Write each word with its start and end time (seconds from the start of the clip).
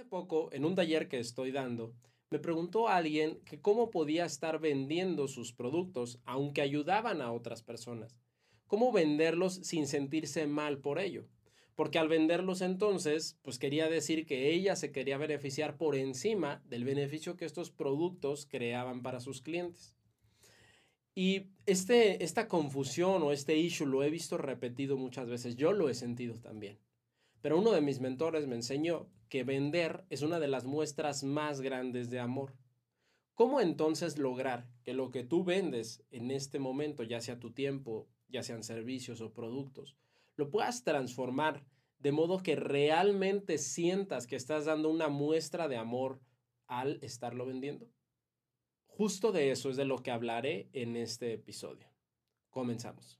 Hace 0.00 0.08
poco, 0.08 0.48
en 0.54 0.64
un 0.64 0.74
taller 0.74 1.08
que 1.08 1.18
estoy 1.18 1.52
dando, 1.52 1.92
me 2.30 2.38
preguntó 2.38 2.88
alguien 2.88 3.38
que 3.44 3.60
cómo 3.60 3.90
podía 3.90 4.24
estar 4.24 4.58
vendiendo 4.58 5.28
sus 5.28 5.52
productos 5.52 6.22
aunque 6.24 6.62
ayudaban 6.62 7.20
a 7.20 7.30
otras 7.32 7.62
personas. 7.62 8.16
¿Cómo 8.66 8.92
venderlos 8.92 9.56
sin 9.56 9.86
sentirse 9.86 10.46
mal 10.46 10.78
por 10.78 11.00
ello? 11.00 11.28
Porque 11.74 11.98
al 11.98 12.08
venderlos 12.08 12.62
entonces, 12.62 13.36
pues 13.42 13.58
quería 13.58 13.90
decir 13.90 14.24
que 14.24 14.54
ella 14.54 14.74
se 14.74 14.90
quería 14.90 15.18
beneficiar 15.18 15.76
por 15.76 15.94
encima 15.94 16.62
del 16.64 16.84
beneficio 16.84 17.36
que 17.36 17.44
estos 17.44 17.70
productos 17.70 18.46
creaban 18.46 19.02
para 19.02 19.20
sus 19.20 19.42
clientes. 19.42 19.94
Y 21.14 21.48
este, 21.66 22.24
esta 22.24 22.48
confusión 22.48 23.22
o 23.22 23.32
este 23.32 23.58
issue 23.58 23.84
lo 23.84 24.02
he 24.02 24.08
visto 24.08 24.38
repetido 24.38 24.96
muchas 24.96 25.28
veces. 25.28 25.56
Yo 25.56 25.72
lo 25.72 25.90
he 25.90 25.94
sentido 25.94 26.40
también. 26.40 26.78
Pero 27.40 27.58
uno 27.58 27.72
de 27.72 27.80
mis 27.80 28.00
mentores 28.00 28.46
me 28.46 28.56
enseñó 28.56 29.08
que 29.28 29.44
vender 29.44 30.04
es 30.10 30.22
una 30.22 30.40
de 30.40 30.48
las 30.48 30.64
muestras 30.64 31.24
más 31.24 31.60
grandes 31.60 32.10
de 32.10 32.18
amor. 32.18 32.54
¿Cómo 33.34 33.60
entonces 33.60 34.18
lograr 34.18 34.68
que 34.82 34.92
lo 34.92 35.10
que 35.10 35.24
tú 35.24 35.44
vendes 35.44 36.04
en 36.10 36.30
este 36.30 36.58
momento, 36.58 37.02
ya 37.04 37.20
sea 37.20 37.38
tu 37.38 37.52
tiempo, 37.52 38.06
ya 38.28 38.42
sean 38.42 38.62
servicios 38.62 39.20
o 39.20 39.32
productos, 39.32 39.96
lo 40.36 40.50
puedas 40.50 40.84
transformar 40.84 41.64
de 41.98 42.12
modo 42.12 42.42
que 42.42 42.56
realmente 42.56 43.58
sientas 43.58 44.26
que 44.26 44.36
estás 44.36 44.64
dando 44.64 44.90
una 44.90 45.08
muestra 45.08 45.68
de 45.68 45.76
amor 45.76 46.20
al 46.66 46.98
estarlo 47.02 47.46
vendiendo? 47.46 47.88
Justo 48.86 49.32
de 49.32 49.50
eso 49.50 49.70
es 49.70 49.76
de 49.76 49.84
lo 49.84 50.02
que 50.02 50.10
hablaré 50.10 50.68
en 50.72 50.96
este 50.96 51.32
episodio. 51.32 51.88
Comenzamos. 52.50 53.19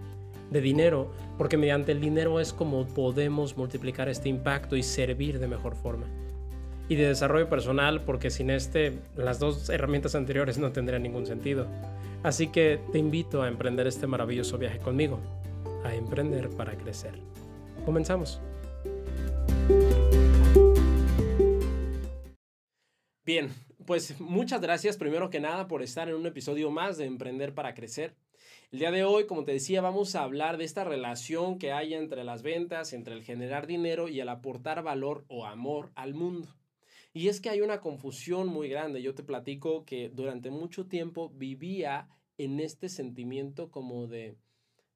de 0.51 0.61
dinero, 0.61 1.11
porque 1.37 1.57
mediante 1.57 1.91
el 1.91 1.99
dinero 1.99 2.39
es 2.39 2.53
como 2.53 2.85
podemos 2.85 3.57
multiplicar 3.57 4.09
este 4.09 4.29
impacto 4.29 4.75
y 4.75 4.83
servir 4.83 5.39
de 5.39 5.47
mejor 5.47 5.75
forma. 5.75 6.05
Y 6.89 6.95
de 6.95 7.07
desarrollo 7.07 7.49
personal, 7.49 8.03
porque 8.03 8.29
sin 8.29 8.49
este, 8.49 8.99
las 9.15 9.39
dos 9.39 9.69
herramientas 9.69 10.13
anteriores 10.13 10.57
no 10.57 10.71
tendrían 10.71 11.03
ningún 11.03 11.25
sentido. 11.25 11.65
Así 12.21 12.47
que 12.47 12.79
te 12.91 12.99
invito 12.99 13.41
a 13.41 13.47
emprender 13.47 13.87
este 13.87 14.05
maravilloso 14.05 14.57
viaje 14.57 14.77
conmigo, 14.77 15.19
a 15.83 15.95
emprender 15.95 16.49
para 16.49 16.75
crecer. 16.75 17.15
Comenzamos. 17.85 18.41
Bien, 23.25 23.49
pues 23.85 24.19
muchas 24.19 24.59
gracias 24.61 24.97
primero 24.97 25.29
que 25.29 25.39
nada 25.39 25.67
por 25.67 25.81
estar 25.81 26.09
en 26.09 26.15
un 26.15 26.25
episodio 26.25 26.69
más 26.69 26.97
de 26.97 27.05
Emprender 27.05 27.53
para 27.53 27.73
Crecer. 27.73 28.13
El 28.71 28.79
día 28.79 28.91
de 28.91 29.03
hoy, 29.03 29.27
como 29.27 29.43
te 29.43 29.51
decía, 29.51 29.81
vamos 29.81 30.15
a 30.15 30.23
hablar 30.23 30.57
de 30.57 30.63
esta 30.63 30.85
relación 30.85 31.59
que 31.59 31.73
hay 31.73 31.93
entre 31.93 32.23
las 32.23 32.41
ventas, 32.41 32.93
entre 32.93 33.13
el 33.15 33.21
generar 33.21 33.67
dinero 33.67 34.07
y 34.07 34.21
el 34.21 34.29
aportar 34.29 34.81
valor 34.81 35.25
o 35.27 35.45
amor 35.45 35.91
al 35.93 36.13
mundo. 36.13 36.47
Y 37.11 37.27
es 37.27 37.41
que 37.41 37.49
hay 37.49 37.59
una 37.59 37.81
confusión 37.81 38.47
muy 38.47 38.69
grande. 38.69 39.01
Yo 39.01 39.13
te 39.13 39.23
platico 39.23 39.83
que 39.83 40.07
durante 40.07 40.51
mucho 40.51 40.87
tiempo 40.87 41.31
vivía 41.35 42.07
en 42.37 42.61
este 42.61 42.87
sentimiento 42.87 43.69
como 43.71 44.07
de, 44.07 44.37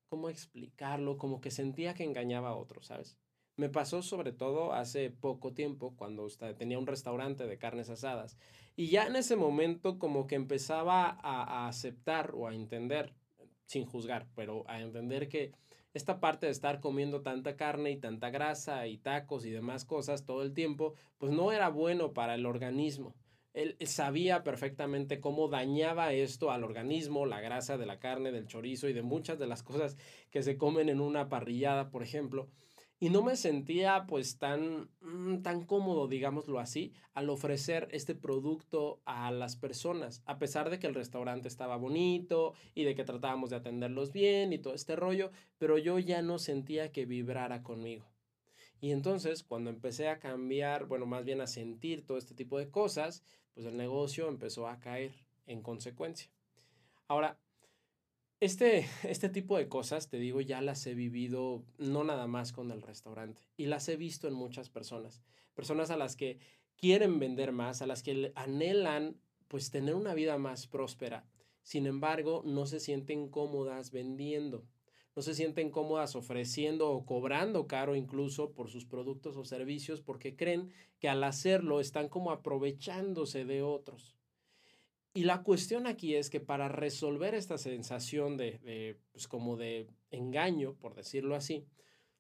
¿cómo 0.07 0.29
explicarlo? 0.29 1.17
Como 1.17 1.41
que 1.41 1.51
sentía 1.51 1.95
que 1.95 2.05
engañaba 2.05 2.51
a 2.51 2.55
otros, 2.55 2.85
¿sabes? 2.85 3.17
Me 3.57 3.67
pasó 3.67 4.01
sobre 4.01 4.31
todo 4.31 4.72
hace 4.72 5.09
poco 5.09 5.53
tiempo 5.53 5.97
cuando 5.97 6.29
tenía 6.57 6.79
un 6.79 6.88
restaurante 6.88 7.45
de 7.45 7.57
carnes 7.57 7.89
asadas 7.89 8.38
y 8.78 8.88
ya 8.88 9.05
en 9.05 9.17
ese 9.17 9.35
momento 9.35 9.99
como 9.99 10.28
que 10.28 10.35
empezaba 10.35 11.09
a, 11.09 11.44
a 11.44 11.67
aceptar 11.67 12.31
o 12.35 12.47
a 12.47 12.55
entender 12.55 13.13
sin 13.65 13.85
juzgar, 13.85 14.27
pero 14.35 14.63
a 14.67 14.81
entender 14.81 15.27
que 15.27 15.51
esta 15.93 16.19
parte 16.19 16.45
de 16.45 16.51
estar 16.51 16.81
comiendo 16.81 17.21
tanta 17.21 17.55
carne 17.55 17.91
y 17.91 17.97
tanta 17.97 18.29
grasa 18.29 18.85
y 18.87 18.97
tacos 18.97 19.45
y 19.45 19.51
demás 19.51 19.85
cosas 19.85 20.25
todo 20.25 20.43
el 20.43 20.53
tiempo, 20.53 20.93
pues 21.17 21.31
no 21.31 21.51
era 21.51 21.69
bueno 21.69 22.13
para 22.13 22.35
el 22.35 22.45
organismo. 22.45 23.15
Él 23.53 23.77
sabía 23.85 24.43
perfectamente 24.43 25.21
cómo 25.21 25.47
dañaba 25.47 26.11
esto 26.11 26.51
al 26.51 26.65
organismo, 26.65 27.25
la 27.25 27.39
grasa 27.39 27.77
de 27.77 27.85
la 27.85 27.99
carne, 27.99 28.33
del 28.33 28.47
chorizo 28.47 28.89
y 28.89 28.93
de 28.93 29.01
muchas 29.01 29.39
de 29.39 29.47
las 29.47 29.63
cosas 29.63 29.95
que 30.29 30.43
se 30.43 30.57
comen 30.57 30.89
en 30.89 30.99
una 30.99 31.29
parrillada, 31.29 31.89
por 31.89 32.03
ejemplo 32.03 32.49
y 33.00 33.09
no 33.09 33.22
me 33.22 33.35
sentía 33.35 34.06
pues 34.07 34.38
tan, 34.38 34.89
mm, 35.01 35.41
tan 35.41 35.66
cómodo, 35.66 36.07
digámoslo 36.07 36.59
así, 36.59 36.94
al 37.13 37.29
ofrecer 37.29 37.88
este 37.91 38.16
producto 38.16 39.01
a 39.06 39.31
las 39.31 39.57
personas, 39.57 40.23
a 40.25 40.38
pesar 40.39 40.69
de 40.69 40.79
que 40.79 40.88
el 40.88 40.95
restaurante 40.95 41.47
estaba 41.47 41.75
bonito 41.75 42.53
y 42.73 42.84
de 42.84 42.95
que 42.95 43.03
tratábamos 43.03 43.50
de 43.50 43.57
atenderlos 43.57 44.13
bien 44.13 44.53
y 44.53 44.59
todo 44.59 44.73
este 44.73 44.95
rollo, 44.95 45.31
pero 45.57 45.78
yo 45.78 46.00
ya 46.00 46.22
no 46.22 46.39
sentía 46.39 46.91
que 46.91 47.05
vibrara 47.05 47.63
conmigo. 47.63 48.05
Y 48.79 48.91
entonces, 48.91 49.44
cuando 49.44 49.69
empecé 49.69 50.09
a 50.09 50.19
cambiar, 50.19 50.85
bueno, 50.85 51.05
más 51.05 51.25
bien 51.25 51.41
a 51.41 51.47
sentir 51.47 52.05
todo 52.05 52.17
este 52.17 52.35
tipo 52.35 52.59
de 52.59 52.69
cosas, 52.69 53.23
pues 53.53 53.66
el 53.66 53.78
negocio 53.78 54.28
empezó 54.28 54.67
a 54.67 54.79
caer 54.79 55.13
en 55.47 55.61
consecuencia. 55.61 56.29
Ahora, 57.07 57.39
este, 58.40 58.88
este 59.03 59.29
tipo 59.29 59.57
de 59.57 59.68
cosas, 59.68 60.09
te 60.09 60.18
digo, 60.18 60.41
ya 60.41 60.62
las 60.62 60.85
he 60.88 60.94
vivido 60.94 61.63
no 61.78 62.03
nada 62.03 62.28
más 62.28 62.51
con 62.51 62.72
el 62.72 62.81
restaurante 62.81 63.41
y 63.57 63.66
las 63.66 63.88
he 63.90 63.97
visto 63.97 64.28
en 64.28 64.34
muchas 64.34 64.69
personas. 64.69 65.22
Personas 65.53 65.90
a 65.90 65.97
las 65.97 66.16
que 66.16 66.40
quieren 66.75 67.19
vender 67.19 67.51
más, 67.51 67.81
a 67.81 67.88
las 67.88 68.03
que 68.03 68.31
anhelan 68.35 69.18
pues 69.47 69.72
tener 69.72 69.96
una 69.96 70.13
vida 70.13 70.38
más 70.38 70.68
próspera. 70.68 71.25
Sin 71.62 71.88
embargo, 71.88 72.44
no 72.46 72.66
se 72.66 72.79
sienten 72.79 73.29
cómodas 73.29 73.91
vendiendo. 73.91 74.66
No 75.16 75.22
se 75.22 75.34
sienten 75.34 75.72
cómodas 75.72 76.16
ofreciendo 76.16 76.91
o 76.91 77.06
cobrando 77.06 77.67
caro 77.67 77.96
incluso 77.96 78.52
por 78.52 78.69
sus 78.69 78.85
productos 78.85 79.38
o 79.38 79.46
servicios 79.46 80.02
porque 80.02 80.35
creen 80.35 80.72
que 81.00 81.07
al 81.07 81.23
hacerlo 81.23 81.79
están 81.79 82.09
como 82.09 82.31
aprovechándose 82.31 83.46
de 83.46 83.63
otros. 83.63 84.16
Y 85.15 85.23
la 85.23 85.43
cuestión 85.43 85.87
aquí 85.87 86.13
es 86.13 86.29
que 86.29 86.41
para 86.41 86.67
resolver 86.67 87.35
esta 87.35 87.57
sensación 87.57 88.35
de, 88.35 88.99
pues 89.13 89.29
como 89.29 89.55
de 89.55 89.87
engaño, 90.11 90.73
por 90.73 90.93
decirlo 90.93 91.35
así, 91.35 91.65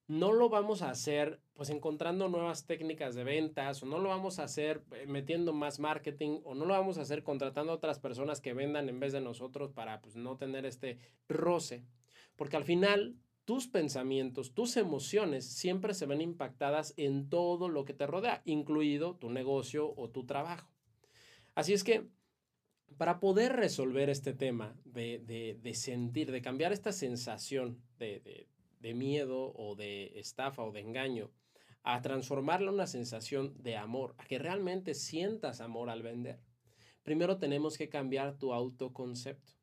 no 0.07 0.31
lo 0.31 0.47
vamos 0.47 0.81
a 0.81 0.91
hacer 0.91 1.41
pues 1.55 1.69
encontrando 1.71 2.29
nuevas 2.29 2.65
técnicas 2.65 3.13
de 3.13 3.25
ventas 3.25 3.83
o 3.83 3.85
no 3.85 3.99
lo 3.99 4.07
vamos 4.07 4.39
a 4.39 4.43
hacer 4.43 4.81
eh, 4.93 5.07
metiendo 5.07 5.51
más 5.51 5.79
marketing 5.79 6.39
o 6.45 6.55
no 6.55 6.63
lo 6.63 6.73
vamos 6.73 6.97
a 6.97 7.01
hacer 7.01 7.23
contratando 7.23 7.73
a 7.73 7.75
otras 7.75 7.99
personas 7.99 8.39
que 8.39 8.53
vendan 8.53 8.87
en 8.87 9.01
vez 9.01 9.11
de 9.11 9.19
nosotros 9.19 9.73
para 9.73 9.99
pues 10.01 10.15
no 10.15 10.37
tener 10.37 10.65
este 10.65 10.97
roce. 11.27 11.83
Porque 12.37 12.55
al 12.55 12.63
final 12.63 13.17
tus 13.43 13.67
pensamientos, 13.67 14.53
tus 14.53 14.77
emociones 14.77 15.45
siempre 15.45 15.93
se 15.93 16.05
ven 16.05 16.21
impactadas 16.21 16.93
en 16.95 17.27
todo 17.27 17.67
lo 17.67 17.83
que 17.83 17.93
te 17.93 18.07
rodea, 18.07 18.41
incluido 18.45 19.17
tu 19.17 19.29
negocio 19.29 19.93
o 19.97 20.09
tu 20.09 20.25
trabajo. 20.25 20.71
Así 21.55 21.73
es 21.73 21.83
que 21.83 22.07
para 22.97 23.19
poder 23.19 23.53
resolver 23.53 24.09
este 24.09 24.33
tema 24.33 24.75
de, 24.85 25.71
sentir, 25.73 26.31
de 26.31 26.41
cambiar 26.41 26.71
esta 26.71 26.91
sensación 26.91 27.81
de, 27.99 28.47
de, 28.79 28.93
miedo 28.93 29.53
o 29.55 29.75
de 29.75 30.17
estafa 30.19 30.63
o 30.63 30.71
de 30.71 30.79
engaño, 30.79 31.31
a 31.83 32.01
transformarla 32.01 32.69
en 32.69 32.75
una 32.75 32.87
sensación 32.87 33.53
de 33.61 33.77
amor, 33.77 34.15
a 34.17 34.25
que 34.25 34.39
realmente 34.39 34.93
sientas 34.93 35.61
amor 35.61 35.89
al 35.89 36.01
vender, 36.01 36.39
primero 37.03 37.37
tenemos 37.37 37.77
que 37.77 37.89
cambiar 37.89 38.37
tu 38.37 38.53
autoconcepto, 38.53 39.53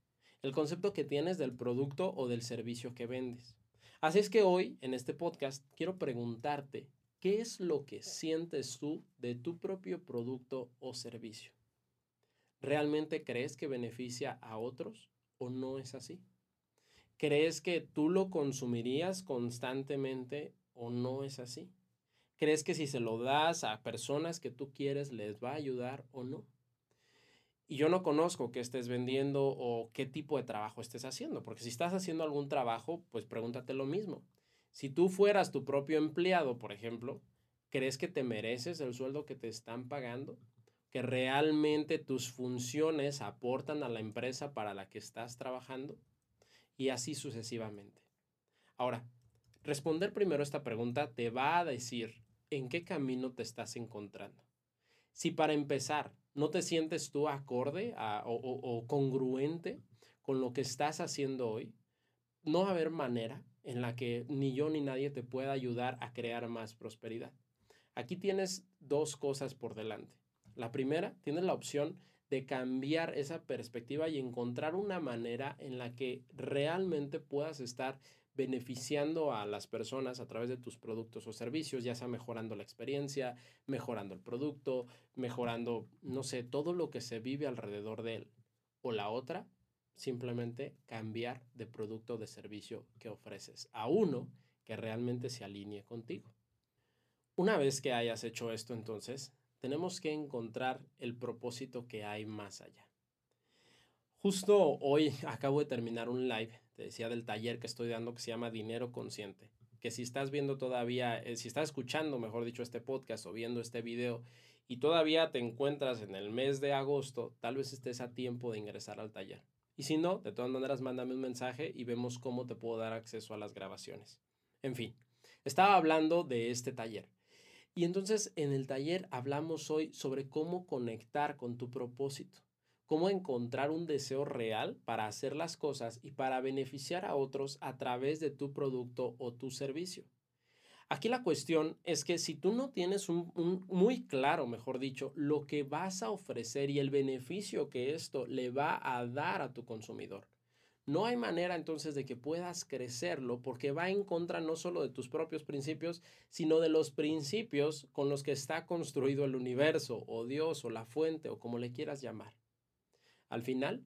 el 0.42 0.52
concepto 0.52 0.92
que 0.92 1.04
tienes 1.04 1.38
del 1.38 1.52
producto 1.52 2.12
o 2.14 2.28
del 2.28 2.42
servicio 2.42 2.94
que 2.94 3.06
vendes. 3.06 3.56
Así 4.00 4.18
es 4.18 4.28
que 4.30 4.42
hoy, 4.42 4.76
en 4.80 4.94
este 4.94 5.14
podcast, 5.14 5.64
quiero 5.76 5.96
preguntarte, 5.96 6.88
¿qué 7.20 7.40
es 7.40 7.60
lo 7.60 7.84
que 7.84 8.02
sientes 8.02 8.78
tú 8.78 9.04
de 9.18 9.36
tu 9.36 9.58
propio 9.58 10.04
producto 10.04 10.70
o 10.80 10.92
servicio? 10.94 11.52
¿Realmente 12.62 13.24
crees 13.24 13.56
que 13.56 13.66
beneficia 13.66 14.38
a 14.40 14.56
otros 14.56 15.10
o 15.38 15.50
no 15.50 15.78
es 15.78 15.96
así? 15.96 16.22
¿Crees 17.16 17.60
que 17.60 17.80
tú 17.80 18.08
lo 18.08 18.30
consumirías 18.30 19.24
constantemente 19.24 20.54
o 20.72 20.88
no 20.88 21.24
es 21.24 21.40
así? 21.40 21.72
¿Crees 22.36 22.62
que 22.62 22.74
si 22.74 22.86
se 22.86 23.00
lo 23.00 23.18
das 23.18 23.64
a 23.64 23.82
personas 23.82 24.38
que 24.38 24.52
tú 24.52 24.72
quieres 24.72 25.12
les 25.12 25.42
va 25.42 25.50
a 25.50 25.56
ayudar 25.56 26.04
o 26.12 26.22
no? 26.22 26.46
Y 27.66 27.76
yo 27.76 27.88
no 27.88 28.04
conozco 28.04 28.52
qué 28.52 28.60
estés 28.60 28.86
vendiendo 28.86 29.44
o 29.44 29.90
qué 29.92 30.06
tipo 30.06 30.36
de 30.36 30.44
trabajo 30.44 30.80
estés 30.80 31.04
haciendo, 31.04 31.42
porque 31.42 31.62
si 31.62 31.68
estás 31.68 31.92
haciendo 31.94 32.22
algún 32.22 32.48
trabajo, 32.48 33.02
pues 33.10 33.24
pregúntate 33.26 33.74
lo 33.74 33.86
mismo. 33.86 34.22
Si 34.70 34.88
tú 34.88 35.08
fueras 35.08 35.50
tu 35.50 35.64
propio 35.64 35.98
empleado, 35.98 36.58
por 36.58 36.70
ejemplo, 36.70 37.22
¿crees 37.70 37.98
que 37.98 38.08
te 38.08 38.22
mereces 38.22 38.80
el 38.80 38.94
sueldo 38.94 39.24
que 39.24 39.34
te 39.34 39.48
están 39.48 39.88
pagando? 39.88 40.38
¿Que 40.92 41.02
realmente 41.02 41.98
tus 41.98 42.30
funciones 42.30 43.22
aportan 43.22 43.82
a 43.82 43.88
la 43.88 44.00
empresa 44.00 44.52
para 44.52 44.74
la 44.74 44.88
que 44.88 44.98
estás 44.98 45.38
trabajando? 45.38 45.96
Y 46.76 46.90
así 46.90 47.14
sucesivamente. 47.14 48.02
Ahora, 48.76 49.04
responder 49.62 50.12
primero 50.12 50.42
esta 50.42 50.62
pregunta 50.62 51.12
te 51.12 51.30
va 51.30 51.58
a 51.58 51.64
decir 51.64 52.22
en 52.50 52.68
qué 52.68 52.84
camino 52.84 53.32
te 53.32 53.42
estás 53.42 53.76
encontrando. 53.76 54.42
Si 55.12 55.30
para 55.30 55.54
empezar 55.54 56.12
no 56.34 56.50
te 56.50 56.62
sientes 56.62 57.10
tú 57.10 57.28
acorde 57.28 57.94
o, 58.24 58.34
o 58.34 58.86
congruente 58.86 59.80
con 60.20 60.40
lo 60.40 60.52
que 60.52 60.60
estás 60.60 61.00
haciendo 61.00 61.50
hoy, 61.50 61.74
no 62.42 62.62
va 62.62 62.68
a 62.68 62.72
haber 62.72 62.90
manera 62.90 63.42
en 63.64 63.80
la 63.80 63.94
que 63.94 64.24
ni 64.28 64.54
yo 64.54 64.70
ni 64.70 64.80
nadie 64.80 65.10
te 65.10 65.22
pueda 65.22 65.52
ayudar 65.52 65.96
a 66.00 66.12
crear 66.12 66.48
más 66.48 66.74
prosperidad. 66.74 67.32
Aquí 67.94 68.16
tienes 68.16 68.66
dos 68.80 69.16
cosas 69.16 69.54
por 69.54 69.74
delante. 69.74 70.21
La 70.54 70.72
primera, 70.72 71.14
tienes 71.22 71.44
la 71.44 71.54
opción 71.54 71.98
de 72.30 72.46
cambiar 72.46 73.16
esa 73.16 73.44
perspectiva 73.44 74.08
y 74.08 74.18
encontrar 74.18 74.74
una 74.74 75.00
manera 75.00 75.56
en 75.58 75.78
la 75.78 75.94
que 75.94 76.24
realmente 76.32 77.20
puedas 77.20 77.60
estar 77.60 78.00
beneficiando 78.34 79.34
a 79.34 79.44
las 79.44 79.66
personas 79.66 80.18
a 80.18 80.26
través 80.26 80.48
de 80.48 80.56
tus 80.56 80.78
productos 80.78 81.26
o 81.26 81.32
servicios, 81.32 81.84
ya 81.84 81.94
sea 81.94 82.08
mejorando 82.08 82.56
la 82.56 82.62
experiencia, 82.62 83.36
mejorando 83.66 84.14
el 84.14 84.20
producto, 84.20 84.86
mejorando, 85.14 85.86
no 86.00 86.22
sé, 86.22 86.42
todo 86.42 86.72
lo 86.72 86.90
que 86.90 87.02
se 87.02 87.18
vive 87.18 87.46
alrededor 87.46 88.02
de 88.02 88.16
él. 88.16 88.30
O 88.80 88.92
la 88.92 89.10
otra, 89.10 89.46
simplemente 89.94 90.74
cambiar 90.86 91.42
de 91.54 91.66
producto 91.66 92.14
o 92.14 92.18
de 92.18 92.26
servicio 92.26 92.86
que 92.98 93.10
ofreces 93.10 93.68
a 93.72 93.88
uno 93.88 94.30
que 94.64 94.76
realmente 94.76 95.28
se 95.28 95.44
alinee 95.44 95.84
contigo. 95.84 96.32
Una 97.36 97.56
vez 97.58 97.80
que 97.80 97.92
hayas 97.92 98.24
hecho 98.24 98.52
esto, 98.52 98.74
entonces, 98.74 99.32
tenemos 99.62 100.00
que 100.00 100.12
encontrar 100.12 100.80
el 100.98 101.14
propósito 101.14 101.86
que 101.86 102.02
hay 102.02 102.26
más 102.26 102.60
allá. 102.60 102.84
Justo 104.20 104.58
hoy 104.80 105.14
acabo 105.28 105.60
de 105.60 105.66
terminar 105.66 106.08
un 106.08 106.28
live, 106.28 106.60
te 106.74 106.82
decía 106.82 107.08
del 107.08 107.24
taller 107.24 107.60
que 107.60 107.68
estoy 107.68 107.88
dando 107.88 108.12
que 108.12 108.20
se 108.20 108.32
llama 108.32 108.50
Dinero 108.50 108.90
Consciente, 108.90 109.52
que 109.78 109.92
si 109.92 110.02
estás 110.02 110.32
viendo 110.32 110.58
todavía, 110.58 111.16
eh, 111.16 111.36
si 111.36 111.46
estás 111.46 111.68
escuchando, 111.68 112.18
mejor 112.18 112.44
dicho, 112.44 112.64
este 112.64 112.80
podcast 112.80 113.24
o 113.24 113.32
viendo 113.32 113.60
este 113.60 113.82
video 113.82 114.24
y 114.66 114.78
todavía 114.78 115.30
te 115.30 115.38
encuentras 115.38 116.02
en 116.02 116.16
el 116.16 116.30
mes 116.32 116.60
de 116.60 116.72
agosto, 116.72 117.36
tal 117.38 117.56
vez 117.56 117.72
estés 117.72 118.00
a 118.00 118.14
tiempo 118.14 118.50
de 118.50 118.58
ingresar 118.58 118.98
al 118.98 119.12
taller. 119.12 119.44
Y 119.76 119.84
si 119.84 119.96
no, 119.96 120.18
de 120.18 120.32
todas 120.32 120.50
maneras, 120.50 120.80
mándame 120.80 121.14
un 121.14 121.20
mensaje 121.20 121.70
y 121.72 121.84
vemos 121.84 122.18
cómo 122.18 122.46
te 122.46 122.56
puedo 122.56 122.78
dar 122.78 122.94
acceso 122.94 123.32
a 123.32 123.38
las 123.38 123.54
grabaciones. 123.54 124.20
En 124.60 124.74
fin, 124.74 124.96
estaba 125.44 125.76
hablando 125.76 126.24
de 126.24 126.50
este 126.50 126.72
taller. 126.72 127.08
Y 127.74 127.84
entonces 127.84 128.32
en 128.36 128.52
el 128.52 128.66
taller 128.66 129.08
hablamos 129.10 129.70
hoy 129.70 129.92
sobre 129.94 130.28
cómo 130.28 130.66
conectar 130.66 131.36
con 131.36 131.56
tu 131.56 131.70
propósito, 131.70 132.40
cómo 132.84 133.08
encontrar 133.08 133.70
un 133.70 133.86
deseo 133.86 134.26
real 134.26 134.76
para 134.84 135.06
hacer 135.06 135.34
las 135.34 135.56
cosas 135.56 135.98
y 136.02 136.10
para 136.10 136.42
beneficiar 136.42 137.06
a 137.06 137.14
otros 137.14 137.56
a 137.62 137.78
través 137.78 138.20
de 138.20 138.30
tu 138.30 138.52
producto 138.52 139.16
o 139.18 139.32
tu 139.32 139.50
servicio. 139.50 140.04
Aquí 140.90 141.08
la 141.08 141.22
cuestión 141.22 141.78
es 141.84 142.04
que 142.04 142.18
si 142.18 142.34
tú 142.34 142.52
no 142.52 142.68
tienes 142.68 143.08
un, 143.08 143.32
muy 143.68 144.06
claro, 144.06 144.46
mejor 144.46 144.78
dicho, 144.78 145.14
lo 145.16 145.46
que 145.46 145.62
vas 145.62 146.02
a 146.02 146.10
ofrecer 146.10 146.68
y 146.68 146.78
el 146.78 146.90
beneficio 146.90 147.70
que 147.70 147.94
esto 147.94 148.26
le 148.26 148.50
va 148.50 148.78
a 148.82 149.06
dar 149.06 149.40
a 149.40 149.54
tu 149.54 149.64
consumidor, 149.64 150.28
no 150.84 151.06
hay 151.06 151.16
manera 151.16 151.54
entonces 151.54 151.94
de 151.94 152.04
que 152.04 152.16
puedas 152.16 152.64
crecerlo 152.64 153.40
porque 153.40 153.70
va 153.70 153.90
en 153.90 154.02
contra 154.02 154.40
no 154.40 154.56
solo 154.56 154.82
de 154.82 154.88
tus 154.88 155.08
propios 155.08 155.44
principios, 155.44 156.02
sino 156.28 156.58
de 156.58 156.68
los 156.68 156.90
principios 156.90 157.86
con 157.92 158.08
los 158.08 158.22
que 158.22 158.32
está 158.32 158.66
construido 158.66 159.24
el 159.24 159.36
universo 159.36 160.02
o 160.08 160.26
Dios 160.26 160.64
o 160.64 160.70
la 160.70 160.84
fuente 160.84 161.28
o 161.28 161.38
como 161.38 161.58
le 161.58 161.72
quieras 161.72 162.00
llamar. 162.00 162.34
Al 163.28 163.42
final, 163.42 163.84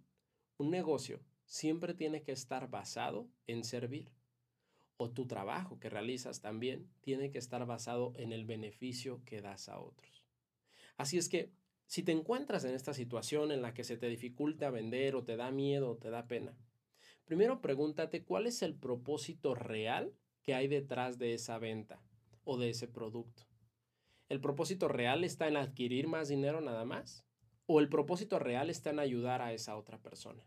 un 0.56 0.70
negocio 0.70 1.20
siempre 1.44 1.92
tiene 1.92 2.22
que 2.22 2.32
estar 2.32 2.70
basado 2.70 3.28
en 3.46 3.62
servir 3.62 4.10
o 4.96 5.10
tu 5.10 5.26
trabajo 5.26 5.78
que 5.78 5.90
realizas 5.90 6.40
también 6.40 6.88
tiene 7.02 7.30
que 7.30 7.38
estar 7.38 7.64
basado 7.66 8.14
en 8.16 8.32
el 8.32 8.46
beneficio 8.46 9.22
que 9.26 9.42
das 9.42 9.68
a 9.68 9.78
otros. 9.78 10.24
Así 10.96 11.18
es 11.18 11.28
que 11.28 11.50
si 11.86 12.02
te 12.02 12.12
encuentras 12.12 12.64
en 12.64 12.74
esta 12.74 12.94
situación 12.94 13.52
en 13.52 13.60
la 13.60 13.74
que 13.74 13.84
se 13.84 13.98
te 13.98 14.08
dificulta 14.08 14.70
vender 14.70 15.14
o 15.14 15.24
te 15.24 15.36
da 15.36 15.50
miedo 15.50 15.90
o 15.90 15.96
te 15.96 16.10
da 16.10 16.26
pena, 16.26 16.56
primero 17.26 17.60
pregúntate 17.60 18.24
cuál 18.24 18.46
es 18.46 18.62
el 18.62 18.74
propósito 18.74 19.54
real 19.54 20.14
que 20.42 20.54
hay 20.54 20.66
detrás 20.66 21.18
de 21.18 21.34
esa 21.34 21.58
venta 21.58 22.00
o 22.44 22.56
de 22.56 22.70
ese 22.70 22.88
producto. 22.88 23.42
¿El 24.30 24.40
propósito 24.40 24.88
real 24.88 25.22
está 25.22 25.46
en 25.46 25.58
adquirir 25.58 26.08
más 26.08 26.28
dinero 26.28 26.62
nada 26.62 26.86
más? 26.86 27.24
¿O 27.66 27.80
el 27.80 27.90
propósito 27.90 28.38
real 28.38 28.70
está 28.70 28.90
en 28.90 29.00
ayudar 29.00 29.42
a 29.42 29.52
esa 29.52 29.76
otra 29.76 29.98
persona? 29.98 30.42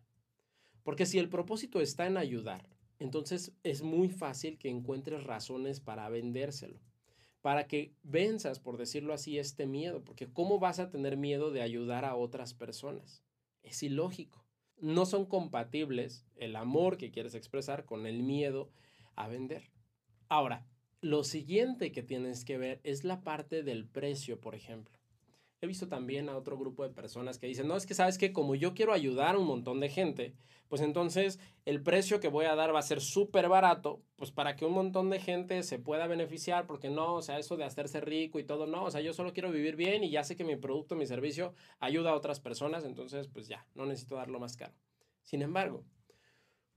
Porque 0.84 1.06
si 1.06 1.20
el 1.20 1.30
propósito 1.30 1.80
está 1.80 2.08
en 2.08 2.18
ayudar 2.18 2.68
entonces 3.00 3.54
es 3.64 3.82
muy 3.82 4.10
fácil 4.10 4.58
que 4.58 4.70
encuentres 4.70 5.24
razones 5.24 5.80
para 5.80 6.10
vendérselo, 6.10 6.80
para 7.42 7.66
que 7.66 7.94
venzas, 8.04 8.60
por 8.60 8.78
decirlo 8.78 9.14
así, 9.14 9.40
este 9.40 9.66
miedo, 9.66 10.04
porque 10.04 10.28
¿cómo 10.32 10.60
vas 10.60 10.80
a 10.80 10.90
tener 10.90 11.16
miedo 11.16 11.52
de 11.52 11.62
ayudar 11.62 12.04
a 12.04 12.16
otras 12.16 12.54
personas? 12.54 13.24
Es 13.64 13.82
ilógico. 13.84 14.44
No 14.80 15.06
son 15.06 15.26
compatibles 15.26 16.26
el 16.36 16.56
amor 16.56 16.98
que 16.98 17.12
quieres 17.12 17.36
expresar 17.36 17.86
con 17.86 18.06
el 18.06 18.24
miedo 18.24 18.70
a 19.16 19.28
vender. 19.28 19.72
Ahora, 20.28 20.66
lo 21.02 21.24
siguiente 21.24 21.92
que 21.92 22.04
tienes 22.04 22.44
que 22.44 22.58
ver 22.58 22.82
es 22.84 23.04
la 23.04 23.22
parte 23.22 23.64
del 23.64 23.88
precio, 23.88 24.40
por 24.40 24.56
ejemplo. 24.56 24.99
He 25.62 25.68
visto 25.68 25.90
también 25.90 26.30
a 26.30 26.38
otro 26.38 26.58
grupo 26.58 26.84
de 26.84 26.90
personas 26.90 27.38
que 27.38 27.48
dicen, 27.48 27.68
no, 27.68 27.76
es 27.76 27.86
que 27.86 27.94
sabes 27.94 28.18
que 28.18 28.32
como 28.32 28.56
yo 28.56 28.74
quiero 28.74 28.94
ayudar 28.94 29.36
a 29.36 29.40
un 29.40 29.46
montón 29.46 29.82
de 29.82 29.90
gente, 29.90 30.34
pues 30.70 30.82
entonces 30.82 31.38
el 31.66 31.84
precio 31.84 32.22
que 32.22 32.30
voy 32.30 32.46
a 32.46 32.56
dar 32.56 32.74
va 32.74 32.80
a 32.80 32.84
ser 32.84 33.02
súper 33.02 33.50
barato, 33.50 34.02
pues 34.16 34.32
para 34.32 34.56
que 34.56 34.64
un 34.64 34.72
montón 34.72 35.10
de 35.10 35.20
gente 35.20 35.62
se 35.64 35.78
pueda 35.78 36.08
beneficiar, 36.08 36.66
porque 36.66 36.90
no, 36.90 37.16
o 37.16 37.22
sea, 37.22 37.40
eso 37.40 37.58
de 37.58 37.66
hacerse 37.66 38.00
rico 38.00 38.40
y 38.40 38.46
todo, 38.46 38.68
no, 38.68 38.86
o 38.86 38.92
sea, 38.92 39.02
yo 39.02 39.12
solo 39.12 39.34
quiero 39.34 39.52
vivir 39.52 39.76
bien 39.76 40.04
y 40.04 40.12
ya 40.12 40.24
sé 40.24 40.38
que 40.38 40.46
mi 40.46 40.56
producto, 40.56 40.96
mi 40.96 41.06
servicio 41.06 41.54
ayuda 41.80 42.12
a 42.12 42.16
otras 42.16 42.40
personas, 42.40 42.86
entonces 42.86 43.28
pues 43.28 43.50
ya, 43.50 43.68
no 43.76 43.86
necesito 43.86 44.16
darlo 44.16 44.40
más 44.40 44.56
caro. 44.56 44.74
Sin 45.24 45.42
embargo, 45.42 45.84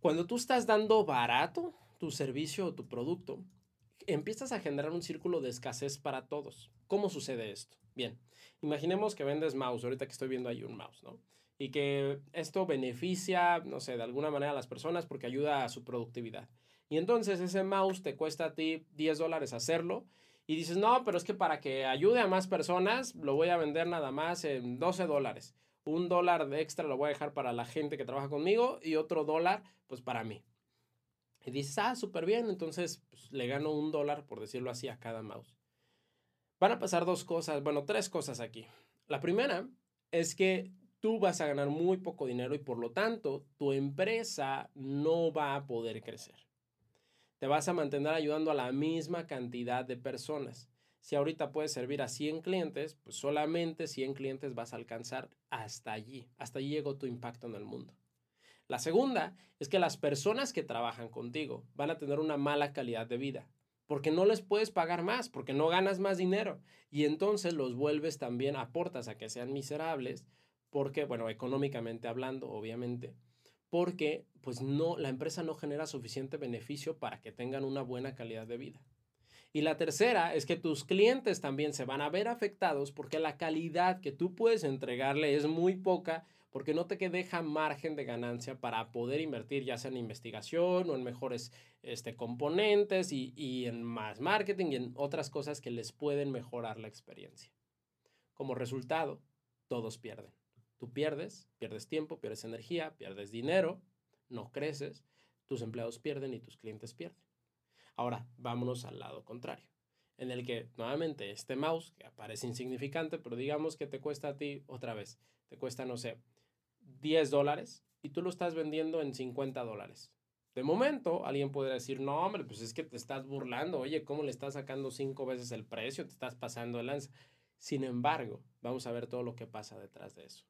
cuando 0.01 0.27
tú 0.27 0.35
estás 0.35 0.67
dando 0.67 1.05
barato 1.05 1.73
tu 1.99 2.11
servicio 2.11 2.67
o 2.67 2.75
tu 2.75 2.89
producto, 2.89 3.45
empiezas 4.07 4.53
a 4.53 4.61
generar 4.61 4.93
un 4.93 5.03
círculo 5.03 5.41
de 5.41 5.51
escasez 5.51 5.99
para 5.99 6.27
todos. 6.27 6.71
¿Cómo 6.87 7.09
sucede 7.09 7.51
esto? 7.51 7.77
Bien, 7.95 8.19
imaginemos 8.63 9.15
que 9.15 9.25
vendes 9.25 9.55
mouse, 9.55 9.85
ahorita 9.85 10.07
que 10.07 10.13
estoy 10.13 10.29
viendo 10.29 10.49
ahí 10.49 10.63
un 10.63 10.77
mouse, 10.77 11.03
¿no? 11.03 11.19
Y 11.59 11.71
que 11.71 12.21
esto 12.33 12.67
beneficia, 12.67 13.61
no 13.61 13.81
sé, 13.81 13.97
de 13.97 14.03
alguna 14.03 14.31
manera 14.31 14.53
a 14.53 14.55
las 14.55 14.67
personas 14.67 15.07
porque 15.07 15.27
ayuda 15.27 15.65
a 15.65 15.69
su 15.69 15.85
productividad. 15.85 16.49
Y 16.89 16.99
entonces 16.99 17.41
ese 17.41 17.65
mouse 17.65 18.03
te 18.03 18.17
cuesta 18.17 18.47
a 18.47 18.55
ti 18.55 18.87
10 18.93 19.19
dólares 19.19 19.53
hacerlo 19.53 20.07
y 20.47 20.57
dices, 20.57 20.77
no, 20.77 21.05
pero 21.05 21.17
es 21.17 21.25
que 21.25 21.35
para 21.35 21.61
que 21.61 21.87
ayude 21.87 22.21
a 22.21 22.27
más 22.27 22.47
personas 22.47 23.15
lo 23.15 23.35
voy 23.35 23.49
a 23.49 23.57
vender 23.57 23.87
nada 23.87 24.11
más 24.11 24.45
en 24.45 24.79
12 24.79 25.07
dólares. 25.07 25.55
Un 25.85 26.09
dólar 26.09 26.49
de 26.49 26.61
extra 26.61 26.87
lo 26.87 26.97
voy 26.97 27.07
a 27.07 27.13
dejar 27.13 27.33
para 27.33 27.53
la 27.53 27.65
gente 27.65 27.97
que 27.97 28.05
trabaja 28.05 28.29
conmigo 28.29 28.79
y 28.83 28.97
otro 28.97 29.25
dólar 29.25 29.63
pues 29.87 30.01
para 30.01 30.25
mí. 30.25 30.43
Y 31.45 31.51
dices, 31.51 31.79
ah, 31.79 31.95
súper 31.97 32.27
bien, 32.27 32.49
entonces 32.49 33.03
pues, 33.11 33.33
le 33.33 33.47
gano 33.47 33.73
un 33.73 33.91
dólar, 33.91 34.27
por 34.27 34.41
decirlo 34.41 34.71
así, 34.71 34.89
a 34.89 34.99
cada 34.99 35.23
mouse. 35.23 35.57
Van 36.61 36.73
a 36.73 36.79
pasar 36.79 37.05
dos 37.05 37.25
cosas, 37.25 37.63
bueno, 37.63 37.85
tres 37.85 38.09
cosas 38.09 38.41
aquí. 38.41 38.67
La 39.09 39.21
primera 39.21 39.69
es 40.13 40.35
que 40.35 40.71
tú 41.01 41.19
vas 41.19 41.41
a 41.41 41.47
ganar 41.47 41.69
muy 41.69 41.97
poco 41.97 42.27
dinero 42.27 42.55
y 42.55 42.59
por 42.59 42.79
lo 42.79 42.93
tanto 42.93 43.45
tu 43.57 43.73
empresa 43.73 44.71
no 44.75 45.33
va 45.33 45.57
a 45.57 45.67
poder 45.67 46.01
crecer. 46.03 46.37
Te 47.39 47.49
vas 47.49 47.67
a 47.67 47.73
mantener 47.73 48.15
ayudando 48.15 48.53
a 48.53 48.55
la 48.55 48.71
misma 48.71 49.27
cantidad 49.27 49.85
de 49.85 49.97
personas. 49.97 50.71
Si 51.01 51.17
ahorita 51.17 51.51
puedes 51.51 51.73
servir 51.73 52.01
a 52.01 52.07
100 52.07 52.43
clientes, 52.43 52.95
pues 53.03 53.17
solamente 53.17 53.89
100 53.89 54.15
clientes 54.15 54.55
vas 54.55 54.73
a 54.73 54.77
alcanzar 54.77 55.29
hasta 55.51 55.91
allí. 55.91 56.29
Hasta 56.39 56.61
allí 56.61 56.69
llegó 56.69 56.97
tu 56.97 57.07
impacto 57.07 57.49
en 57.49 57.57
el 57.57 57.65
mundo. 57.65 57.93
La 58.73 58.79
segunda 58.79 59.37
es 59.59 59.69
que 59.69 59.79
las 59.79 59.99
personas 59.99 60.55
que 60.55 60.63
trabajan 60.63 61.11
contigo 61.11 61.67
van 61.75 61.91
a 61.91 61.99
tener 61.99 62.19
una 62.21 62.39
mala 62.39 62.73
calidad 62.73 63.07
de 63.07 63.19
vida 63.19 63.47
porque 63.87 64.11
no 64.11 64.25
les 64.25 64.41
puedes 64.41 64.71
pagar 64.71 65.03
más, 65.03 65.29
porque 65.29 65.53
no 65.53 65.69
ganas 65.69 65.99
más 65.99 66.17
dinero. 66.17 66.59
Y 66.91 67.05
entonces 67.05 67.53
los 67.53 67.75
vuelves 67.75 68.17
también, 68.17 68.57
aportas 68.57 69.09
a 69.09 69.19
que 69.19 69.29
sean 69.29 69.53
miserables, 69.53 70.25
porque, 70.71 71.05
bueno, 71.05 71.29
económicamente 71.29 72.09
hablando, 72.09 72.49
obviamente, 72.49 73.15
porque 73.69 74.25
pues 74.41 74.63
no, 74.63 74.97
la 74.97 75.11
empresa 75.11 75.43
no 75.43 75.55
genera 75.55 75.87
suficiente 75.87 76.39
beneficio 76.39 76.97
para 76.97 77.21
que 77.21 77.31
tengan 77.31 77.67
una 77.67 77.83
buena 77.83 78.15
calidad 78.15 78.47
de 78.47 78.57
vida. 78.57 78.81
Y 79.53 79.61
la 79.61 79.77
tercera 79.77 80.35
es 80.35 80.47
que 80.47 80.57
tus 80.57 80.85
clientes 80.85 81.43
también 81.43 81.75
se 81.75 81.85
van 81.85 82.01
a 82.01 82.09
ver 82.09 82.27
afectados 82.27 82.91
porque 82.91 83.19
la 83.19 83.37
calidad 83.37 84.01
que 84.01 84.13
tú 84.13 84.35
puedes 84.35 84.65
entregarle 84.65 85.35
es 85.35 85.47
muy 85.47 85.77
poca 85.77 86.25
porque 86.53 86.75
no 86.75 86.87
te 86.87 86.97
deja 87.09 87.43
margen 87.43 87.97
de 87.97 88.05
ganancia 88.05 88.61
para 88.61 88.93
poder 88.93 89.21
invertir 89.21 89.65
ya 89.65 89.79
sea 89.79 89.91
en 89.91 89.97
investigación 89.97 90.89
o 90.89 90.95
en 90.95 91.03
mejores 91.03 91.51
este, 91.83 92.15
componentes 92.15 93.11
y, 93.11 93.33
y 93.35 93.65
en 93.65 93.83
más 93.83 94.21
marketing 94.21 94.67
y 94.67 94.77
en 94.77 94.93
otras 94.95 95.31
cosas 95.31 95.61
que 95.61 95.71
les 95.71 95.91
pueden 95.93 96.31
mejorar 96.31 96.79
la 96.79 96.89
experiencia. 96.89 97.51
Como 98.35 98.55
resultado, 98.55 99.21
todos 99.67 99.99
pierden. 99.99 100.33
Tú 100.79 100.93
pierdes, 100.93 101.49
pierdes 101.59 101.89
tiempo, 101.89 102.21
pierdes 102.21 102.45
energía, 102.45 102.95
pierdes 102.99 103.31
dinero, 103.31 103.81
no 104.29 104.53
creces, 104.53 105.05
tus 105.47 105.63
empleados 105.63 105.99
pierden 105.99 106.35
y 106.35 106.41
tus 106.41 106.57
clientes 106.57 106.93
pierden. 106.93 107.23
Ahora, 107.97 108.27
vámonos 108.37 108.85
al 108.85 108.99
lado 108.99 109.25
contrario, 109.25 109.69
en 110.19 110.31
el 110.31 110.45
que 110.45 110.69
nuevamente 110.77 111.31
este 111.31 111.57
mouse, 111.57 111.93
que 111.93 112.05
aparece 112.05 112.47
insignificante, 112.47 113.19
pero 113.19 113.37
digamos 113.37 113.77
que 113.77 113.87
te 113.87 114.01
cuesta 114.01 114.29
a 114.29 114.37
ti 114.37 114.65
otra 114.67 114.95
vez, 114.95 115.19
te 115.49 115.57
cuesta, 115.57 115.85
no 115.85 115.97
sé, 115.97 116.19
10 117.01 117.31
dólares 117.31 117.85
y 118.03 118.11
tú 118.11 118.23
lo 118.23 118.31
estás 118.31 118.55
vendiendo 118.55 119.01
en 119.01 119.15
50 119.15 119.63
dólares. 119.65 120.13
De 120.55 120.63
momento, 120.63 121.25
alguien 121.25 121.51
puede 121.51 121.73
decir, 121.73 122.01
no, 122.01 122.19
hombre, 122.19 122.45
pues 122.45 122.61
es 122.61 122.75
que 122.75 122.83
te 122.83 122.97
estás 122.97 123.27
burlando, 123.27 123.79
oye, 123.79 124.05
¿cómo 124.05 124.23
le 124.23 124.31
estás 124.31 124.55
sacando 124.55 124.91
cinco 124.91 125.25
veces 125.25 125.51
el 125.53 125.65
precio? 125.65 126.05
Te 126.05 126.13
estás 126.13 126.35
pasando 126.35 126.81
el 126.81 126.87
lanza. 126.87 127.11
Sin 127.57 127.85
embargo, 127.85 128.43
vamos 128.61 128.87
a 128.87 128.93
ver 128.93 129.07
todo 129.07 129.23
lo 129.23 129.35
que 129.35 129.47
pasa 129.47 129.79
detrás 129.79 130.15
de 130.15 130.27
eso. 130.27 130.45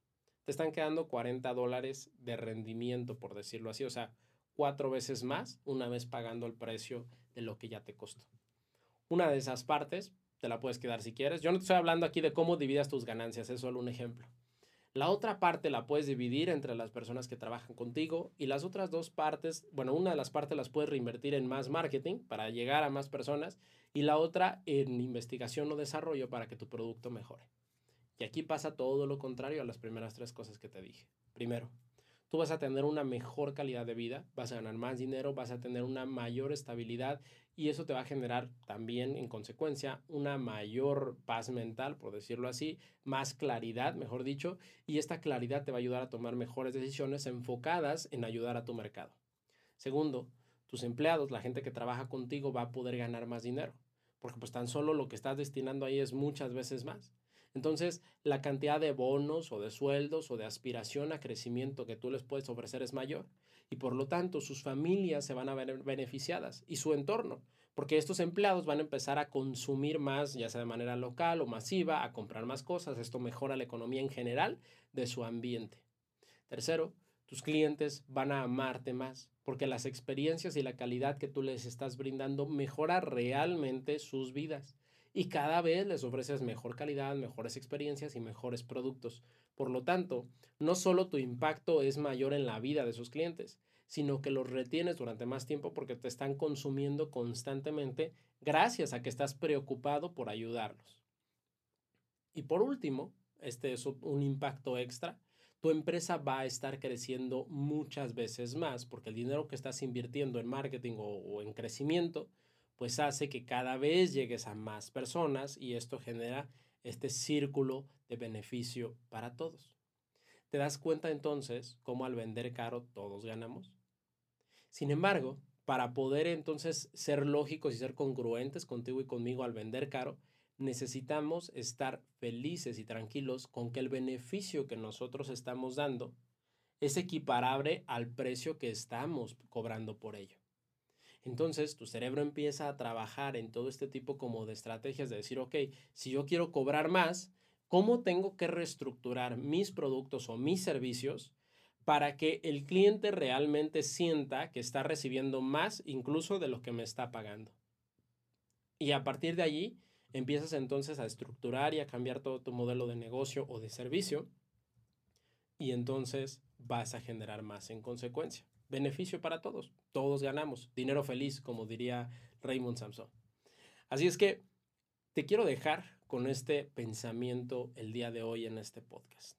Te 0.45 0.51
están 0.51 0.73
quedando 0.73 1.07
40 1.07 1.55
dólares 1.55 2.11
de 2.19 2.37
rendimiento, 2.37 3.17
por 3.17 3.35
decirlo 3.35 3.71
así, 3.71 3.85
o 3.85 3.91
sea, 3.91 4.13
cuatro 4.55 4.91
veces 4.91 5.23
más 5.23 5.61
una 5.65 5.89
vez 5.89 6.05
pagando 6.05 6.47
el 6.47 6.55
precio 6.55 7.07
de 7.35 7.43
lo 7.43 7.59
que 7.59 7.69
ya 7.69 7.85
te 7.85 7.95
costó. 7.95 8.27
Una 9.09 9.31
de 9.31 9.37
esas 9.37 9.63
partes 9.63 10.13
te 10.41 10.49
la 10.49 10.59
puedes 10.59 10.81
quedar 10.81 11.01
si 11.01 11.15
quieres. 11.15 11.43
Yo 11.43 11.53
no 11.53 11.59
te 11.59 11.63
estoy 11.63 11.77
hablando 11.77 12.07
aquí 12.07 12.21
de 12.21 12.33
cómo 12.33 12.57
dividas 12.57 12.89
tus 12.89 13.05
ganancias, 13.05 13.51
es 13.51 13.61
solo 13.61 13.79
un 13.79 13.89
ejemplo. 13.89 14.27
La 14.95 15.09
otra 15.09 15.41
parte 15.41 15.71
la 15.71 15.87
puedes 15.87 16.07
dividir 16.07 16.51
entre 16.51 16.75
las 16.75 16.91
personas 16.91 17.27
que 17.27 17.37
trabajan 17.37 17.75
contigo 17.75 18.31
y 18.37 18.45
las 18.45 18.63
otras 18.63 18.91
dos 18.91 19.09
partes, 19.09 19.67
bueno, 19.73 19.95
una 19.95 20.11
de 20.11 20.17
las 20.17 20.29
partes 20.29 20.55
las 20.55 20.69
puedes 20.69 20.91
reinvertir 20.91 21.33
en 21.33 21.49
más 21.49 21.71
marketing 21.71 22.19
para 22.19 22.51
llegar 22.51 22.85
a 22.85 22.91
más 22.91 23.09
personas 23.09 23.59
y 23.95 24.03
la 24.03 24.19
otra 24.19 24.61
en 24.67 25.01
investigación 25.01 25.73
o 25.73 25.77
desarrollo 25.77 26.29
para 26.29 26.47
que 26.47 26.57
tu 26.57 26.69
producto 26.69 27.11
mejore. 27.11 27.49
Y 28.19 28.25
aquí 28.25 28.43
pasa 28.43 28.77
todo 28.77 29.07
lo 29.07 29.19
contrario 29.19 29.63
a 29.63 29.65
las 29.65 29.79
primeras 29.79 30.13
tres 30.13 30.35
cosas 30.35 30.59
que 30.59 30.69
te 30.69 30.83
dije. 30.83 31.07
Primero, 31.33 31.71
tú 32.29 32.37
vas 32.37 32.51
a 32.51 32.59
tener 32.59 32.85
una 32.85 33.03
mejor 33.03 33.55
calidad 33.55 33.87
de 33.87 33.95
vida, 33.95 34.27
vas 34.35 34.53
a 34.53 34.57
ganar 34.57 34.75
más 34.75 34.99
dinero, 34.99 35.33
vas 35.33 35.53
a 35.53 35.61
tener 35.61 35.85
una 35.85 36.05
mayor 36.05 36.53
estabilidad 36.53 37.23
y 37.55 37.69
eso 37.69 37.85
te 37.85 37.93
va 37.93 38.01
a 38.01 38.05
generar 38.05 38.49
también 38.67 39.17
en 39.17 39.29
consecuencia 39.29 40.03
una 40.09 40.39
mayor 40.39 41.19
paz 41.27 41.51
mental, 41.51 41.97
por 41.97 42.15
decirlo 42.15 42.49
así, 42.49 42.79
más 43.05 43.35
claridad, 43.35 43.95
mejor 43.95 44.25
dicho, 44.25 44.59
y 44.87 44.99
esta 44.99 45.21
claridad 45.21 45.65
te 45.65 45.71
va 45.71 45.79
a 45.79 45.81
ayudar 45.81 46.03
a 46.03 46.11
tomar 46.11 46.35
mejores 46.35 46.75
decisiones 46.75 47.27
enfocadas 47.27 48.09
en 48.11 48.25
ayudar 48.25 48.57
a 48.57 48.65
tu 48.65 48.75
mercado. 48.75 49.13
Segundo, 49.77 50.29
tus 50.67 50.83
empleados, 50.83 51.31
la 51.31 51.43
gente 51.43 51.63
que 51.63 51.71
trabaja 51.71 52.09
contigo 52.09 52.53
va 52.53 52.63
a 52.63 52.73
poder 52.73 52.97
ganar 52.97 53.27
más 53.27 53.43
dinero, 53.43 53.75
porque 54.19 54.39
pues 54.39 54.53
tan 54.53 54.69
solo 54.69 54.95
lo 54.95 55.09
que 55.09 55.17
estás 55.17 55.37
destinando 55.37 55.85
ahí 55.85 55.99
es 55.99 56.15
muchas 56.15 56.55
veces 56.55 56.85
más. 56.85 57.13
Entonces, 57.55 58.03
la 58.23 58.41
cantidad 58.41 58.81
de 58.81 58.93
bonos 58.93 59.53
o 59.53 59.61
de 59.61 59.71
sueldos 59.71 60.31
o 60.31 60.39
de 60.39 60.47
aspiración 60.47 61.13
a 61.13 61.21
crecimiento 61.21 61.85
que 61.85 61.97
tú 61.97 62.11
les 62.11 62.23
puedes 62.23 62.49
ofrecer 62.49 62.83
es 62.83 62.95
mayor 62.95 63.27
y 63.73 63.77
por 63.77 63.95
lo 63.95 64.07
tanto 64.07 64.43
sus 64.43 64.63
familias 64.63 65.25
se 65.25 65.33
van 65.33 65.49
a 65.49 65.55
ver 65.55 65.79
beneficiadas 65.79 66.63
y 66.69 66.77
su 66.77 66.93
entorno, 66.93 67.41
porque 67.73 67.97
estos 67.97 68.21
empleados 68.21 68.67
van 68.67 68.79
a 68.79 68.83
empezar 68.83 69.19
a 69.19 69.31
consumir 69.31 69.99
más, 69.99 70.35
ya 70.35 70.51
sea 70.51 70.61
de 70.61 70.67
manera 70.67 70.95
local 70.95 71.41
o 71.41 71.47
masiva, 71.47 72.05
a 72.05 72.13
comprar 72.13 72.45
más 72.45 72.63
cosas. 72.63 72.99
Esto 72.99 73.19
mejora 73.19 73.57
la 73.57 73.65
economía 73.65 74.03
en 74.03 74.11
general 74.11 74.59
de 74.93 75.07
su 75.07 75.25
ambiente. 75.25 75.79
Tercero, 76.49 76.93
tus 77.25 77.41
clientes 77.41 78.05
van 78.09 78.31
a 78.31 78.43
amarte 78.43 78.93
más, 78.93 79.31
porque 79.43 79.67
las 79.67 79.87
experiencias 79.87 80.55
y 80.57 80.63
la 80.63 80.77
calidad 80.77 81.17
que 81.17 81.29
tú 81.29 81.41
les 81.41 81.65
estás 81.65 81.97
brindando 81.97 82.47
mejora 82.47 83.01
realmente 83.01 83.99
sus 84.01 84.35
vidas 84.35 84.77
y 85.13 85.29
cada 85.29 85.61
vez 85.61 85.87
les 85.87 86.05
ofreces 86.05 86.41
mejor 86.41 86.75
calidad, 86.75 87.15
mejores 87.17 87.57
experiencias 87.57 88.17
y 88.17 88.21
mejores 88.21 88.63
productos. 88.63 89.23
Por 89.55 89.71
lo 89.71 89.83
tanto, 89.85 90.27
no 90.59 90.75
solo 90.75 91.09
tu 91.09 91.19
impacto 91.19 91.83
es 91.83 91.99
mayor 91.99 92.33
en 92.33 92.47
la 92.47 92.61
vida 92.61 92.85
de 92.85 92.95
sus 92.95 93.11
clientes, 93.11 93.59
sino 93.87 94.23
que 94.23 94.31
los 94.31 94.49
retienes 94.49 94.97
durante 94.97 95.27
más 95.27 95.45
tiempo 95.45 95.75
porque 95.75 95.97
te 95.97 96.09
están 96.09 96.35
consumiendo 96.35 97.11
constantemente 97.11 98.15
gracias 98.41 98.95
a 98.95 99.03
que 99.03 99.11
estás 99.11 99.35
preocupado 99.35 100.15
por 100.15 100.31
ayudarlos. 100.31 101.03
Y 102.33 102.43
por 102.43 102.63
último, 102.63 103.13
este 103.43 103.75
es 103.75 103.85
un 103.85 104.23
impacto 104.23 104.79
extra, 104.79 105.19
tu 105.61 105.71
empresa 105.71 106.17
va 106.17 106.41
a 106.41 106.47
estar 106.47 106.81
creciendo 106.81 107.45
muchas 107.51 108.15
veces 108.15 108.55
más 108.55 108.87
porque 108.87 109.11
el 109.11 109.15
dinero 109.15 109.47
que 109.47 109.55
estás 109.55 109.83
invirtiendo 109.83 110.41
en 110.41 110.47
marketing 110.47 110.95
o, 110.97 111.19
o 111.19 111.43
en 111.43 111.53
crecimiento 111.53 112.29
pues 112.77 112.99
hace 112.99 113.29
que 113.29 113.45
cada 113.45 113.77
vez 113.77 114.13
llegues 114.13 114.47
a 114.47 114.55
más 114.55 114.91
personas 114.91 115.57
y 115.57 115.75
esto 115.75 115.99
genera 115.99 116.49
este 116.83 117.09
círculo 117.09 117.87
de 118.09 118.17
beneficio 118.17 118.97
para 119.09 119.37
todos. 119.37 119.77
¿Te 120.51 120.59
das 120.59 120.79
cuenta 120.79 121.11
entonces 121.11 121.79
cómo 121.83 122.05
al 122.05 122.15
vender 122.15 122.53
caro 122.53 122.83
todos 122.93 123.25
ganamos? 123.25 123.73
Sin 124.71 124.91
embargo, 124.91 125.39
para 125.65 125.95
poder 125.95 126.27
entonces 126.27 126.91
ser 126.93 127.25
lógicos 127.25 127.75
y 127.75 127.79
ser 127.79 127.95
congruentes 127.95 128.67
contigo 128.67 129.01
y 129.01 129.07
conmigo 129.07 129.45
al 129.45 129.53
vender 129.53 129.89
caro, 129.89 130.19
necesitamos 130.59 131.51
estar 131.55 132.03
felices 132.19 132.79
y 132.79 132.85
tranquilos 132.85 133.47
con 133.47 133.73
que 133.73 133.81
el 133.81 133.89
beneficio 133.89 134.67
que 134.67 134.77
nosotros 134.77 135.29
estamos 135.29 135.77
dando 135.77 136.15
es 136.81 136.97
equiparable 136.97 137.85
al 137.87 138.09
precio 138.09 138.59
que 138.59 138.71
estamos 138.71 139.37
cobrando 139.49 139.99
por 139.99 140.17
ello. 140.17 140.42
Entonces 141.25 141.77
tu 141.77 141.87
cerebro 141.87 142.23
empieza 142.23 142.69
a 142.69 142.77
trabajar 142.77 143.37
en 143.37 143.53
todo 143.53 143.69
este 143.69 143.87
tipo 143.87 144.19
como 144.19 144.45
de 144.45 144.53
estrategias 144.53 145.09
de 145.09 145.17
decir, 145.17 145.39
ok, 145.39 145.55
si 145.93 146.11
yo 146.11 146.27
quiero 146.27 146.51
cobrar 146.51 146.89
más, 146.89 147.33
¿cómo 147.69 148.03
tengo 148.03 148.37
que 148.37 148.49
reestructurar 148.49 149.37
mis 149.37 149.71
productos 149.71 150.29
o 150.29 150.37
mis 150.37 150.65
servicios 150.65 151.33
para 151.85 152.17
que 152.17 152.41
el 152.45 152.65
cliente 152.67 153.11
realmente 153.11 153.83
sienta 153.83 154.51
que 154.51 154.61
está 154.61 154.83
recibiendo 154.83 155.41
más 155.41 155.83
incluso 155.87 156.39
de 156.39 156.49
lo 156.49 156.61
que 156.61 156.73
me 156.73 156.83
está 156.83 157.13
pagando? 157.13 157.53
Y 158.79 158.91
a 158.91 159.05
partir 159.05 159.37
de 159.37 159.45
allí 159.45 159.79
empiezas 160.13 160.53
entonces 160.53 160.99
a 160.99 161.07
estructurar 161.07 161.73
y 161.73 161.81
a 161.81 161.87
cambiar 161.87 162.19
todo 162.19 162.41
tu 162.41 162.53
modelo 162.53 162.89
de 162.89 162.97
negocio 162.97 163.47
o 163.49 163.61
de 163.61 163.71
servicio 163.71 164.29
y 165.57 165.71
entonces 165.71 166.43
vas 166.59 166.95
a 166.95 167.01
generar 167.01 167.43
más 167.43 167.71
en 167.71 167.81
consecuencia 167.81 168.45
beneficio 168.73 169.21
para 169.21 169.43
todos. 169.43 169.71
Todos 169.93 170.23
ganamos. 170.23 170.71
Dinero 170.75 171.05
feliz, 171.05 171.41
como 171.41 171.67
diría 171.67 172.11
Raymond 172.41 172.79
Samson. 172.79 173.09
Así 173.89 174.07
es 174.07 174.17
que 174.17 174.43
te 175.13 175.27
quiero 175.27 175.45
dejar 175.45 175.85
con 176.07 176.27
este 176.27 176.65
pensamiento 176.65 177.71
el 177.77 177.93
día 177.93 178.11
de 178.11 178.23
hoy 178.23 178.47
en 178.47 178.57
este 178.57 178.81
podcast. 178.81 179.39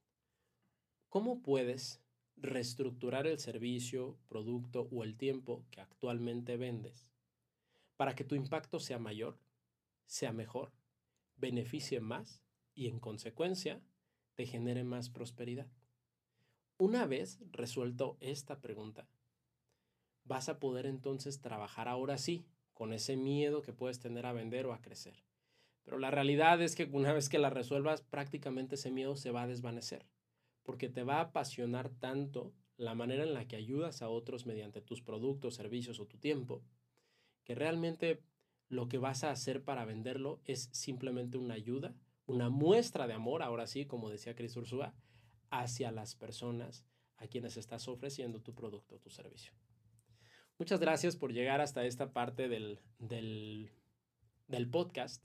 ¿Cómo 1.08 1.42
puedes 1.42 2.00
reestructurar 2.36 3.26
el 3.26 3.38
servicio, 3.38 4.16
producto 4.28 4.88
o 4.92 5.02
el 5.02 5.16
tiempo 5.16 5.64
que 5.70 5.80
actualmente 5.80 6.56
vendes 6.56 7.08
para 7.96 8.14
que 8.14 8.24
tu 8.24 8.36
impacto 8.36 8.78
sea 8.78 8.98
mayor, 8.98 9.38
sea 10.06 10.32
mejor, 10.32 10.72
beneficie 11.36 12.00
más 12.00 12.42
y 12.72 12.88
en 12.88 13.00
consecuencia 13.00 13.82
te 14.36 14.46
genere 14.46 14.84
más 14.84 15.10
prosperidad? 15.10 15.66
Una 16.76 17.06
vez 17.06 17.40
resuelto 17.52 18.16
esta 18.20 18.60
pregunta, 18.60 19.08
vas 20.24 20.48
a 20.48 20.58
poder 20.58 20.86
entonces 20.86 21.40
trabajar 21.40 21.88
ahora 21.88 22.18
sí 22.18 22.46
con 22.72 22.92
ese 22.92 23.16
miedo 23.16 23.62
que 23.62 23.72
puedes 23.72 24.00
tener 24.00 24.26
a 24.26 24.32
vender 24.32 24.66
o 24.66 24.72
a 24.72 24.80
crecer. 24.80 25.24
Pero 25.84 25.98
la 25.98 26.10
realidad 26.10 26.60
es 26.62 26.74
que 26.74 26.84
una 26.84 27.12
vez 27.14 27.28
que 27.28 27.38
la 27.38 27.50
resuelvas, 27.50 28.02
prácticamente 28.02 28.74
ese 28.74 28.90
miedo 28.90 29.16
se 29.16 29.30
va 29.30 29.42
a 29.42 29.46
desvanecer, 29.46 30.06
porque 30.62 30.88
te 30.88 31.04
va 31.04 31.16
a 31.16 31.22
apasionar 31.22 31.90
tanto 31.90 32.52
la 32.76 32.94
manera 32.94 33.22
en 33.22 33.34
la 33.34 33.46
que 33.46 33.56
ayudas 33.56 34.02
a 34.02 34.08
otros 34.08 34.46
mediante 34.46 34.80
tus 34.80 35.00
productos, 35.00 35.54
servicios 35.54 36.00
o 36.00 36.06
tu 36.06 36.18
tiempo, 36.18 36.64
que 37.44 37.54
realmente 37.54 38.22
lo 38.68 38.88
que 38.88 38.98
vas 38.98 39.22
a 39.22 39.30
hacer 39.30 39.62
para 39.62 39.84
venderlo 39.84 40.40
es 40.44 40.70
simplemente 40.72 41.38
una 41.38 41.54
ayuda, 41.54 41.94
una 42.26 42.48
muestra 42.48 43.06
de 43.06 43.12
amor, 43.12 43.42
ahora 43.42 43.66
sí, 43.66 43.86
como 43.86 44.10
decía 44.10 44.34
Cris 44.34 44.56
Ursúa, 44.56 44.94
hacia 45.50 45.92
las 45.92 46.16
personas 46.16 46.84
a 47.16 47.28
quienes 47.28 47.56
estás 47.56 47.86
ofreciendo 47.86 48.40
tu 48.40 48.54
producto 48.54 48.96
o 48.96 48.98
tu 48.98 49.10
servicio. 49.10 49.52
Muchas 50.56 50.78
gracias 50.78 51.16
por 51.16 51.32
llegar 51.32 51.60
hasta 51.60 51.84
esta 51.84 52.12
parte 52.12 52.48
del, 52.48 52.78
del, 52.98 54.70
podcast. 54.70 55.24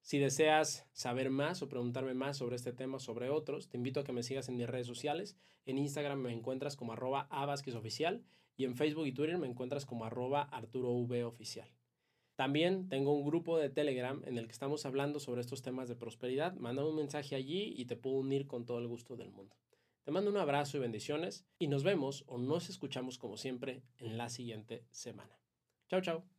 Si 0.00 0.18
deseas 0.18 0.88
saber 0.92 1.28
más 1.28 1.60
o 1.60 1.68
preguntarme 1.68 2.14
más 2.14 2.38
sobre 2.38 2.56
este 2.56 2.72
tema 2.72 2.96
o 2.96 3.00
sobre 3.00 3.28
otros, 3.28 3.68
te 3.68 3.76
invito 3.76 4.00
a 4.00 4.04
que 4.04 4.14
me 4.14 4.22
sigas 4.22 4.48
en 4.48 4.56
mis 4.56 4.66
redes 4.66 4.86
sociales. 4.86 5.36
En 5.66 5.76
Instagram 5.76 6.20
me 6.20 6.32
encuentras 6.32 6.74
como 6.74 6.94
arroba 6.94 7.28
oficial 7.76 8.24
y 8.56 8.64
en 8.64 8.76
Facebook 8.76 9.08
y 9.08 9.12
Twitter 9.12 9.36
me 9.36 9.46
encuentras 9.46 9.84
como 9.84 10.06
arroba 10.06 10.42
arturovoficial. 10.42 11.70
También 12.34 12.88
tengo 12.88 13.12
un 13.12 13.26
grupo 13.26 13.58
de 13.58 13.68
Telegram 13.68 14.22
en 14.24 14.38
el 14.38 14.46
que 14.46 14.52
estamos 14.52 14.86
hablando 14.86 15.20
sobre 15.20 15.42
estos 15.42 15.60
temas 15.60 15.88
de 15.88 15.96
prosperidad. 15.96 16.54
Manda 16.54 16.82
un 16.82 16.96
mensaje 16.96 17.34
allí 17.34 17.74
y 17.76 17.84
te 17.84 17.96
puedo 17.96 18.16
unir 18.16 18.46
con 18.46 18.64
todo 18.64 18.78
el 18.78 18.88
gusto 18.88 19.16
del 19.16 19.32
mundo. 19.32 19.54
Te 20.06 20.12
mando 20.12 20.30
un 20.30 20.36
abrazo 20.36 20.76
y 20.76 20.80
bendiciones 20.80 21.44
y 21.58 21.66
nos 21.66 21.82
vemos 21.82 22.22
o 22.28 22.38
nos 22.38 22.70
escuchamos 22.70 23.18
como 23.18 23.36
siempre 23.36 23.82
en 23.98 24.16
la 24.16 24.28
siguiente 24.28 24.86
semana. 24.92 25.36
Chao, 25.88 26.00
chao. 26.00 26.35